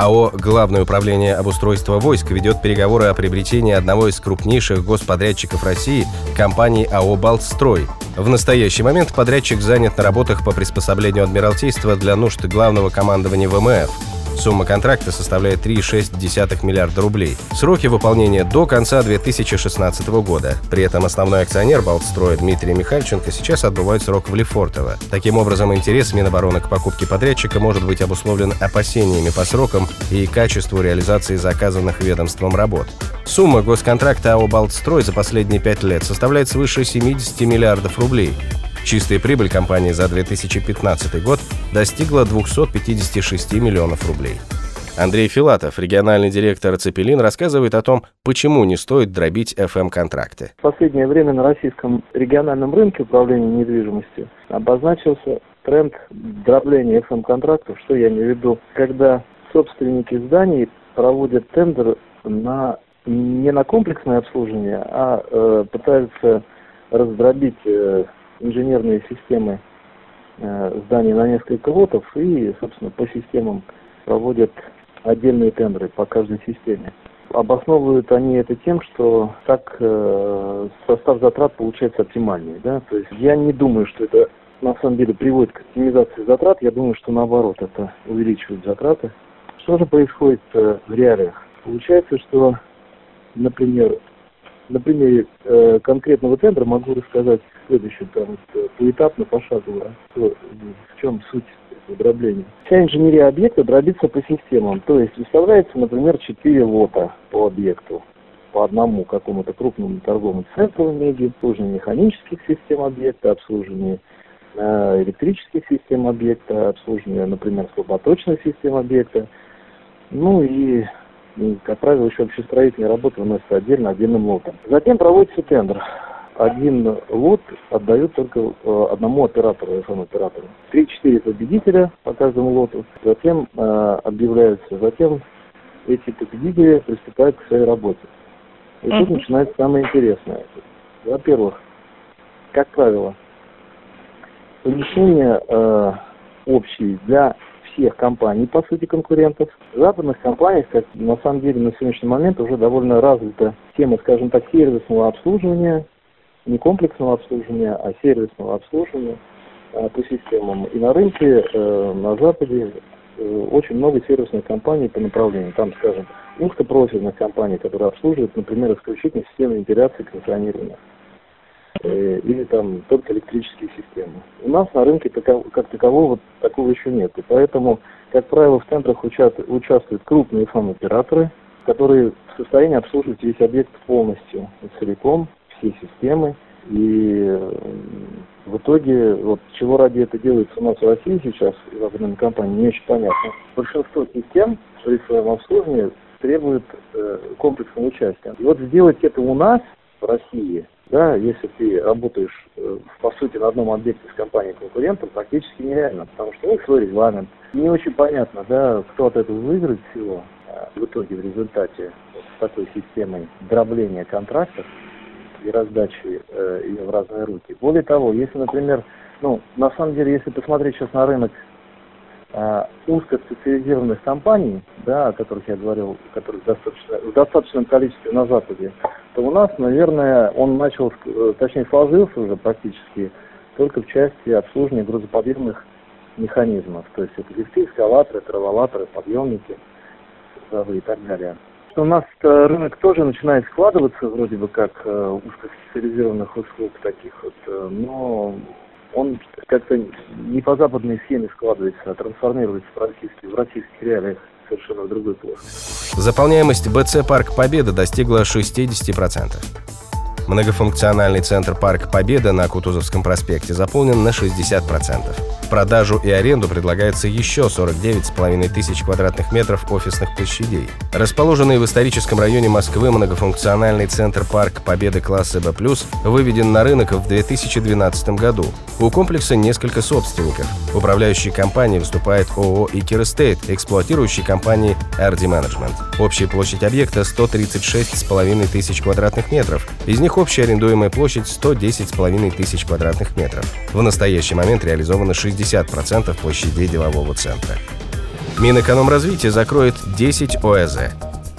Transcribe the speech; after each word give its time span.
АО 0.00 0.30
«Главное 0.32 0.84
управление 0.84 1.34
обустройства 1.34 2.00
войск» 2.00 2.30
ведет 2.30 2.62
переговоры 2.62 3.04
о 3.04 3.14
приобретении 3.14 3.74
одного 3.74 4.08
из 4.08 4.18
крупнейших 4.18 4.82
господрядчиков 4.82 5.62
России– 5.62 6.06
компании 6.36 6.88
АО 6.90 7.16
«Балтстрой». 7.16 7.86
В 8.16 8.26
настоящий 8.26 8.82
момент 8.82 9.12
подрядчик 9.12 9.60
занят 9.60 9.98
на 9.98 10.02
работах 10.02 10.42
по 10.42 10.52
приспособлению 10.52 11.24
Адмиралтейства 11.24 11.96
для 11.96 12.16
нужд 12.16 12.42
главного 12.46 12.88
командования 12.88 13.50
ВМФ– 13.50 13.90
Сумма 14.40 14.64
контракта 14.64 15.12
составляет 15.12 15.66
3,6 15.66 16.64
миллиарда 16.64 17.02
рублей. 17.02 17.36
Сроки 17.54 17.88
выполнения 17.88 18.42
до 18.42 18.64
конца 18.64 19.02
2016 19.02 20.08
года. 20.08 20.56
При 20.70 20.82
этом 20.82 21.04
основной 21.04 21.42
акционер 21.42 21.82
Балтстроя 21.82 22.38
Дмитрий 22.38 22.72
Михальченко 22.72 23.30
сейчас 23.32 23.64
отбывает 23.64 24.02
срок 24.02 24.30
в 24.30 24.34
Лефортово. 24.34 24.96
Таким 25.10 25.36
образом, 25.36 25.74
интерес 25.74 26.14
Минобороны 26.14 26.60
к 26.60 26.70
покупке 26.70 27.06
подрядчика 27.06 27.60
может 27.60 27.84
быть 27.84 28.00
обусловлен 28.00 28.54
опасениями 28.60 29.28
по 29.28 29.44
срокам 29.44 29.86
и 30.10 30.26
качеству 30.26 30.80
реализации 30.80 31.36
заказанных 31.36 32.00
ведомством 32.00 32.56
работ. 32.56 32.86
Сумма 33.26 33.60
госконтракта 33.60 34.32
АО 34.32 34.46
«Балтстрой» 34.46 35.02
за 35.02 35.12
последние 35.12 35.60
пять 35.60 35.82
лет 35.82 36.02
составляет 36.02 36.48
свыше 36.48 36.86
70 36.86 37.42
миллиардов 37.42 37.98
рублей. 37.98 38.34
Чистая 38.84 39.20
прибыль 39.20 39.48
компании 39.48 39.92
за 39.92 40.08
2015 40.08 41.22
год 41.22 41.38
достигла 41.72 42.24
256 42.24 43.54
миллионов 43.54 44.08
рублей. 44.08 44.36
Андрей 44.98 45.28
Филатов, 45.28 45.78
региональный 45.78 46.30
директор 46.30 46.76
«Цепелин», 46.76 47.20
рассказывает 47.20 47.74
о 47.74 47.82
том, 47.82 48.02
почему 48.24 48.64
не 48.64 48.76
стоит 48.76 49.12
дробить 49.12 49.54
FM-контракты. 49.54 50.52
В 50.58 50.62
последнее 50.62 51.06
время 51.06 51.32
на 51.32 51.42
российском 51.42 52.02
региональном 52.12 52.74
рынке 52.74 53.04
управления 53.04 53.46
недвижимостью 53.46 54.28
обозначился 54.48 55.40
тренд 55.62 55.94
дробления 56.10 57.00
FM-контрактов, 57.08 57.78
что 57.84 57.94
я 57.94 58.08
имею 58.08 58.34
в 58.34 58.38
виду, 58.38 58.58
когда 58.74 59.22
собственники 59.52 60.18
зданий 60.18 60.68
проводят 60.94 61.48
тендер 61.50 61.96
на 62.24 62.78
не 63.06 63.50
на 63.50 63.64
комплексное 63.64 64.18
обслуживание, 64.18 64.82
а 64.84 65.22
э, 65.30 65.64
пытаются 65.70 66.42
раздробить 66.90 67.56
э, 67.64 68.04
инженерные 68.40 69.02
системы 69.08 69.60
э, 70.38 70.80
зданий 70.86 71.12
на 71.12 71.28
несколько 71.28 71.68
лотов 71.68 72.04
и, 72.16 72.54
собственно, 72.60 72.90
по 72.90 73.06
системам 73.08 73.62
проводят 74.04 74.50
отдельные 75.04 75.50
тендеры 75.50 75.88
по 75.88 76.04
каждой 76.04 76.40
системе. 76.46 76.92
Обосновывают 77.30 78.10
они 78.10 78.36
это 78.36 78.56
тем, 78.56 78.80
что 78.82 79.34
так 79.46 79.76
э, 79.78 80.68
состав 80.86 81.20
затрат 81.20 81.54
получается 81.54 82.02
оптимальнее. 82.02 82.60
Да? 82.62 82.80
То 82.90 82.96
есть 82.96 83.10
я 83.12 83.36
не 83.36 83.52
думаю, 83.52 83.86
что 83.86 84.04
это 84.04 84.28
на 84.62 84.74
самом 84.82 84.96
деле 84.96 85.14
приводит 85.14 85.52
к 85.52 85.60
оптимизации 85.60 86.24
затрат. 86.24 86.60
Я 86.60 86.70
думаю, 86.70 86.94
что 86.96 87.12
наоборот, 87.12 87.56
это 87.60 87.92
увеличивает 88.06 88.64
затраты. 88.64 89.12
Что 89.58 89.78
же 89.78 89.86
происходит 89.86 90.40
э, 90.54 90.78
в 90.86 90.92
реалиях? 90.92 91.40
Получается, 91.64 92.18
что, 92.18 92.54
например, 93.34 93.98
на 94.70 94.80
примере 94.80 95.26
э, 95.44 95.78
конкретного 95.82 96.36
тендера 96.36 96.64
могу 96.64 96.94
рассказать 96.94 97.40
следующее, 97.66 98.08
там, 98.14 98.38
поэтапно, 98.78 99.24
пошагово, 99.24 99.92
в 100.14 101.00
чем 101.00 101.20
суть 101.30 101.44
дробления. 101.88 102.44
Вся 102.66 102.84
инженерия 102.84 103.28
объекта 103.28 103.64
дробится 103.64 104.08
по 104.08 104.22
системам. 104.22 104.80
То 104.80 105.00
есть 105.00 105.16
выставляется, 105.16 105.76
например, 105.76 106.18
4 106.18 106.64
лота 106.64 107.12
по 107.30 107.46
объекту 107.46 108.02
по 108.52 108.64
одному 108.64 109.04
какому-то 109.04 109.52
крупному 109.52 110.00
торговому 110.00 110.44
центру 110.54 110.90
меди, 110.92 111.26
обслуживание 111.26 111.74
механических 111.74 112.40
систем 112.48 112.80
объекта, 112.80 113.32
обслуживание 113.32 114.00
э, 114.54 115.02
электрических 115.02 115.62
систем 115.68 116.06
объекта, 116.08 116.70
обслуживание, 116.70 117.26
например, 117.26 117.68
слаботочных 117.74 118.42
систем 118.42 118.74
объекта, 118.74 119.28
ну 120.10 120.42
и 120.42 120.84
и, 121.36 121.58
как 121.64 121.78
правило, 121.78 122.06
еще 122.06 122.24
общестроительные 122.24 122.88
работы 122.88 123.20
выносятся 123.20 123.56
отдельно, 123.56 123.90
отдельным 123.90 124.26
лотом. 124.26 124.56
Затем 124.68 124.98
проводится 124.98 125.42
тендер. 125.42 125.82
Один 126.36 126.96
лот 127.10 127.40
отдают 127.70 128.14
только 128.14 128.40
э, 128.40 128.86
одному 128.90 129.24
оператору, 129.24 129.72
FM-оператору. 129.72 130.46
Три-четыре 130.70 131.20
победителя 131.20 131.92
по 132.02 132.14
каждому 132.14 132.50
лоту. 132.52 132.84
Затем 133.04 133.46
э, 133.56 134.00
объявляются, 134.04 134.78
затем 134.78 135.20
эти 135.86 136.10
победители 136.10 136.78
приступают 136.86 137.36
к 137.36 137.46
своей 137.48 137.64
работе. 137.64 138.00
И 138.82 138.88
uh-huh. 138.88 138.98
тут 139.00 139.10
начинается 139.10 139.54
самое 139.56 139.84
интересное. 139.84 140.44
Во-первых, 141.04 141.60
как 142.52 142.68
правило, 142.68 143.14
помещения 144.62 145.40
э, 145.46 145.92
общие 146.46 146.98
для 147.06 147.34
всех 147.72 147.96
компаний, 147.96 148.46
по 148.46 148.62
сути, 148.62 148.86
конкурентов. 148.86 149.48
В 149.74 149.78
западных 149.78 150.20
компаниях, 150.20 150.68
как 150.70 150.84
на 150.94 151.16
самом 151.18 151.40
деле 151.40 151.60
на 151.60 151.72
сегодняшний 151.72 152.08
момент 152.08 152.40
уже 152.40 152.56
довольно 152.56 153.00
развита 153.00 153.54
тема, 153.76 153.96
скажем 153.98 154.30
так, 154.30 154.44
сервисного 154.52 155.08
обслуживания, 155.08 155.86
не 156.46 156.58
комплексного 156.58 157.14
обслуживания, 157.14 157.72
а 157.74 157.92
сервисного 158.02 158.56
обслуживания 158.56 159.16
э, 159.72 159.88
по 159.88 160.02
системам. 160.04 160.64
И 160.66 160.78
на 160.78 160.92
рынке 160.92 161.44
э, 161.52 161.92
на 161.94 162.16
Западе 162.16 162.72
э, 163.18 163.46
очень 163.50 163.76
много 163.76 164.00
сервисных 164.06 164.44
компаний 164.44 164.88
по 164.88 165.00
направлению. 165.00 165.52
Там, 165.56 165.72
скажем, 165.74 166.06
узкопрофильных 166.38 167.16
компаний, 167.16 167.58
которые 167.58 167.88
обслуживают, 167.88 168.36
например, 168.36 168.72
исключительно 168.72 169.24
системы 169.30 169.56
вентиляции 169.56 170.02
и 170.02 170.04
кондиционирования. 170.04 170.76
Э, 171.82 172.20
или 172.24 172.44
там 172.44 172.82
только 172.88 173.14
электрические 173.14 173.70
системы. 173.70 174.20
У 174.42 174.50
нас 174.50 174.68
на 174.74 174.84
рынке 174.84 175.08
как, 175.08 175.68
такового 175.68 176.18
такого 176.40 176.68
еще 176.68 176.90
нет. 176.90 177.12
И 177.16 177.22
поэтому, 177.26 177.80
как 178.12 178.26
правило, 178.26 178.60
в 178.60 178.66
центрах 178.68 179.02
участвуют 179.02 180.02
крупные 180.04 180.44
фан-операторы, 180.46 181.30
которые 181.64 182.10
в 182.10 182.36
состоянии 182.36 182.76
обслуживать 182.76 183.22
весь 183.22 183.40
объект 183.40 183.70
полностью, 183.86 184.50
целиком, 184.78 185.26
все 185.56 185.72
системы. 185.80 186.36
И 186.68 187.24
э, 187.26 187.52
в 188.44 188.58
итоге, 188.58 189.14
вот 189.14 189.40
чего 189.58 189.78
ради 189.78 190.00
это 190.00 190.18
делается 190.18 190.52
у 190.60 190.64
нас 190.64 190.76
в 190.76 190.86
России 190.86 191.18
сейчас, 191.22 191.54
в 191.72 191.78
западной 191.78 192.14
компании, 192.16 192.60
не 192.60 192.68
очень 192.68 192.84
понятно. 192.86 193.32
Большинство 193.56 194.06
систем 194.12 194.58
при 194.84 194.98
своем 195.06 195.30
обслуживании 195.30 195.90
требует 196.20 196.64
э, 196.92 197.18
комплексного 197.38 197.86
участия. 197.86 198.34
И 198.38 198.44
вот 198.44 198.58
сделать 198.58 198.98
это 199.00 199.22
у 199.22 199.34
нас, 199.34 199.62
в 199.98 200.04
России, 200.04 200.66
да, 200.90 201.14
если 201.14 201.46
ты 201.58 201.80
работаешь, 201.82 202.46
э, 202.56 202.78
по 203.00 203.12
сути, 203.12 203.36
на 203.36 203.48
одном 203.48 203.70
объекте 203.70 204.08
с 204.10 204.16
компанией 204.16 204.54
конкурентом, 204.54 205.08
практически 205.10 205.62
нереально, 205.62 206.06
потому 206.06 206.32
что 206.34 206.48
у 206.48 206.52
них 206.52 206.64
свой 206.64 206.80
регламент. 206.80 207.28
Не 207.52 207.70
очень 207.70 207.94
понятно, 207.94 208.44
да, 208.48 208.82
кто 208.92 209.06
от 209.06 209.16
этого 209.16 209.38
выиграет 209.38 209.78
всего 209.90 210.22
э, 210.48 210.66
в 210.74 210.84
итоге, 210.84 211.14
в 211.14 211.20
результате 211.20 211.92
с 212.14 212.40
такой 212.40 212.68
системой 212.74 213.28
дробления 213.48 214.04
контрактов 214.04 214.66
и 215.44 215.50
раздачи 215.50 216.22
э, 216.28 216.62
ее 216.64 216.84
в 216.84 216.90
разные 216.90 217.24
руки. 217.24 217.56
Более 217.60 217.82
того, 217.82 218.12
если, 218.12 218.38
например, 218.38 218.82
ну, 219.20 219.40
на 219.56 219.70
самом 219.72 219.94
деле, 219.94 220.12
если 220.12 220.30
посмотреть 220.30 220.74
сейчас 220.76 220.92
на 220.92 221.06
рынок 221.06 221.30
э, 222.32 222.64
узкоспециализированных 222.88 224.02
компаний, 224.02 224.62
да, 224.84 225.08
о 225.08 225.12
которых 225.12 225.46
я 225.48 225.56
говорил, 225.56 225.96
которых 226.14 226.44
достаточно, 226.44 226.98
в 226.98 227.12
достаточном 227.12 227.64
количестве 227.66 228.10
на 228.10 228.26
Западе, 228.26 228.72
то 229.20 229.26
у 229.26 229.30
нас, 229.30 229.50
наверное, 229.58 230.30
он 230.30 230.56
начал, 230.56 230.90
э, 231.04 231.34
точнее, 231.38 231.66
сложился 231.66 232.18
уже 232.18 232.36
практически 232.36 233.10
только 233.58 233.82
в 233.82 233.86
части 233.86 234.30
обслуживания 234.30 234.82
грузоподъемных 234.82 235.62
механизмов. 236.16 236.86
То 236.94 237.02
есть 237.02 237.12
это 237.18 237.34
лифты, 237.34 237.64
эскалаторы, 237.64 238.22
траволаторы, 238.22 238.86
подъемники 238.86 239.58
и 240.72 240.80
так 240.80 241.06
далее. 241.06 241.36
У 241.76 241.84
нас 241.84 242.04
рынок 242.22 242.78
тоже 242.78 243.04
начинает 243.04 243.44
складываться 243.46 244.08
вроде 244.08 244.36
бы 244.36 244.48
как 244.48 244.72
э, 244.84 245.20
узкоспециализированных 245.22 246.34
услуг 246.34 246.72
таких 246.82 247.12
вот, 247.22 247.34
э, 247.46 247.68
но 247.70 248.34
он 248.94 249.20
как-то 249.48 249.78
не 250.16 250.40
по 250.40 250.56
западной 250.56 250.98
схеме 251.04 251.28
складывается, 251.34 251.82
а 251.84 251.94
трансформируется 251.94 252.68
в 252.74 252.78
российских, 252.78 253.30
в 253.30 253.34
российских 253.34 253.82
реалиях 253.82 254.18
совершенно 254.50 254.82
в 254.82 254.88
другой 254.88 255.14
плоскости. 255.14 255.98
Заполняемость 255.98 256.68
БЦ 256.68 257.06
«Парк 257.06 257.34
Победа» 257.34 257.72
достигла 257.72 258.22
60%. 258.22 259.36
Многофункциональный 260.26 261.20
центр 261.20 261.54
«Парк 261.54 261.90
Победа» 261.90 262.32
на 262.32 262.46
Кутузовском 262.48 263.02
проспекте 263.02 263.54
заполнен 263.54 264.02
на 264.02 264.10
60%. 264.10 265.39
Продажу 265.50 266.00
и 266.02 266.10
аренду 266.10 266.48
предлагается 266.48 267.08
еще 267.08 267.42
49,5 267.42 268.48
тысяч 268.48 268.82
квадратных 268.82 269.32
метров 269.32 269.70
офисных 269.70 270.14
площадей. 270.16 270.70
Расположенный 270.92 271.58
в 271.58 271.64
историческом 271.64 272.20
районе 272.20 272.48
Москвы 272.48 272.90
многофункциональный 272.90 273.86
центр 273.86 274.24
«Парк 274.24 274.62
Победы» 274.62 275.00
класса 275.00 275.40
«Б+» 275.40 275.52
выведен 276.04 276.52
на 276.52 276.64
рынок 276.64 276.92
в 276.92 277.08
2012 277.08 278.10
году. 278.10 278.46
У 278.78 278.90
комплекса 278.90 279.36
несколько 279.36 279.82
собственников. 279.82 280.46
Управляющей 280.72 281.30
компанией 281.30 281.80
выступает 281.80 282.28
ООО 282.36 282.70
«Икер 282.72 283.02
Эстейт», 283.02 283.50
эксплуатирующей 283.50 284.22
компанией 284.22 284.76
RD 284.98 285.24
Management. 285.24 285.74
Общая 285.98 286.28
площадь 286.28 286.62
объекта 286.62 287.00
136,5 287.00 288.48
тысяч 288.48 288.80
квадратных 288.80 289.32
метров. 289.32 289.68
Из 289.86 289.98
них 290.00 290.16
общая 290.16 290.44
арендуемая 290.44 290.90
площадь 290.90 291.24
110,5 291.24 292.30
тысяч 292.36 292.64
квадратных 292.64 293.16
метров. 293.16 293.44
В 293.72 293.82
настоящий 293.82 294.34
момент 294.34 294.64
реализовано 294.64 295.10
60% 295.10 295.39
площадей 296.14 296.68
делового 296.68 297.14
центра. 297.14 297.56
Минэкономразвитие 298.38 299.32
закроет 299.32 299.74
10 299.96 300.42
ОЭЗ. 300.44 300.78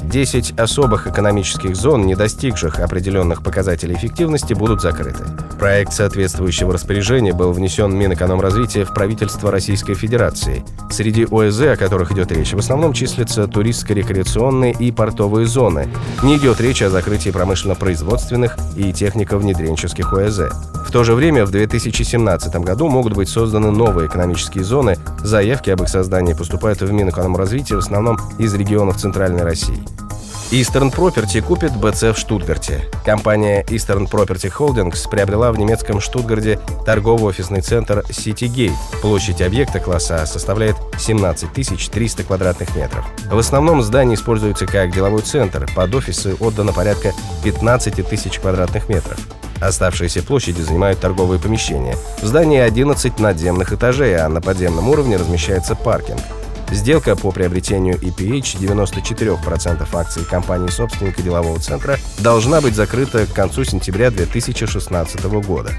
10 0.04 0.60
особых 0.60 1.08
экономических 1.08 1.76
зон, 1.76 2.06
не 2.06 2.16
достигших 2.16 2.80
определенных 2.80 3.44
показателей 3.44 3.96
эффективности, 3.96 4.54
будут 4.54 4.82
закрыты. 4.82 5.24
Проект 5.62 5.94
соответствующего 5.94 6.74
распоряжения 6.74 7.34
был 7.34 7.52
внесен 7.52 7.96
Минэкономразвития 7.96 8.84
в 8.84 8.96
правительство 8.96 9.52
Российской 9.52 9.94
Федерации. 9.94 10.66
Среди 10.90 11.28
ОЭЗ, 11.30 11.62
о 11.62 11.78
которых 11.78 12.12
идет 12.12 12.32
речь, 12.32 12.54
в 12.54 12.58
основном 12.58 12.94
числятся 12.94 13.46
туристско-рекреационные 13.46 14.74
и 14.74 14.92
портовые 14.92 15.46
зоны. 15.46 15.88
Не 16.24 16.38
идет 16.38 16.60
речь 16.62 16.82
о 16.82 16.90
закрытии 16.90 17.30
промышленно-производственных 17.30 18.58
и 18.76 18.92
технико-внедренческих 18.92 20.12
ОЭЗ. 20.12 20.52
В 20.84 20.92
то 20.92 21.04
же 21.04 21.14
время 21.14 21.46
в 21.46 21.52
2017 21.52 22.56
году 22.56 22.90
могут 22.90 23.14
быть 23.14 23.30
созданы 23.30 23.70
новые 23.70 24.08
экономические 24.08 24.64
зоны. 24.64 24.98
Заявки 25.20 25.70
об 25.70 25.84
их 25.84 25.90
создании 25.90 26.34
поступают 26.34 26.82
в 26.82 26.92
Минэкономразвитие 26.92 27.76
в 27.76 27.82
основном 27.82 28.18
из 28.40 28.52
регионов 28.56 28.98
Центральной 28.98 29.44
России. 29.44 29.78
Eastern 30.52 30.94
Property 30.94 31.42
купит 31.42 31.72
БЦ 31.78 32.14
в 32.14 32.18
Штутгарте. 32.18 32.82
Компания 33.06 33.64
Eastern 33.70 34.10
Property 34.12 34.52
Holdings 34.54 35.10
приобрела 35.10 35.50
в 35.54 35.58
немецком 35.58 36.02
Штутгарте 36.02 36.60
торгово-офисный 36.86 37.62
центр 37.62 38.00
Citygate. 38.10 38.74
Площадь 39.02 39.42
объекта 39.42 39.80
класса 39.80 40.26
составляет 40.26 40.76
17 41.00 41.54
300 41.90 42.24
квадратных 42.24 42.76
метров. 42.76 43.06
В 43.32 43.38
основном 43.38 43.82
здание 43.82 44.16
используется 44.16 44.66
как 44.68 44.94
деловой 44.94 45.22
центр. 45.22 45.70
Под 45.74 45.96
офисы 45.96 46.36
отдано 46.38 46.74
порядка 46.74 47.14
15 47.46 48.06
тысяч 48.06 48.38
квадратных 48.38 48.90
метров. 48.90 49.20
Оставшиеся 49.62 50.22
площади 50.22 50.62
занимают 50.62 51.00
торговые 51.00 51.40
помещения. 51.40 51.96
В 52.22 52.26
здании 52.26 52.60
11 52.60 53.20
надземных 53.20 53.72
этажей, 53.72 54.18
а 54.18 54.28
на 54.28 54.42
подземном 54.42 54.90
уровне 54.90 55.16
размещается 55.16 55.76
паркинг. 55.76 56.20
Сделка 56.72 57.16
по 57.16 57.32
приобретению 57.32 57.96
EPH 57.96 58.58
94% 58.60 59.88
акций 59.94 60.24
компании-собственника 60.24 61.22
делового 61.22 61.60
центра 61.60 61.98
должна 62.20 62.62
быть 62.62 62.76
закрыта 62.76 63.26
к 63.26 63.34
концу 63.34 63.66
сентября 63.66 64.10
2016 64.10 65.24
года. 65.46 65.72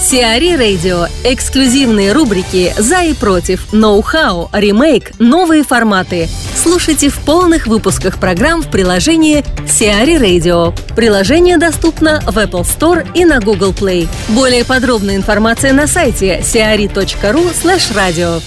Сиари 0.00 0.56
Радио. 0.56 1.06
Эксклюзивные 1.24 2.12
рубрики 2.12 2.72
«За 2.78 3.02
и 3.02 3.12
против», 3.12 3.72
«Ноу-хау», 3.72 4.48
«Ремейк», 4.52 5.12
«Новые 5.18 5.62
форматы». 5.62 6.26
Слушайте 6.56 7.10
в 7.10 7.18
полных 7.20 7.66
выпусках 7.66 8.18
программ 8.18 8.62
в 8.62 8.70
приложении 8.70 9.44
Сиари 9.68 10.16
Radio. 10.16 10.74
Приложение 10.96 11.58
доступно 11.58 12.20
в 12.22 12.38
Apple 12.38 12.62
Store 12.62 13.06
и 13.14 13.26
на 13.26 13.40
Google 13.40 13.72
Play. 13.72 14.08
Более 14.30 14.64
подробная 14.64 15.16
информация 15.16 15.74
на 15.74 15.86
сайте 15.86 16.40
siari.ru 16.40 17.52
slash 17.52 17.94
radio. 17.94 18.42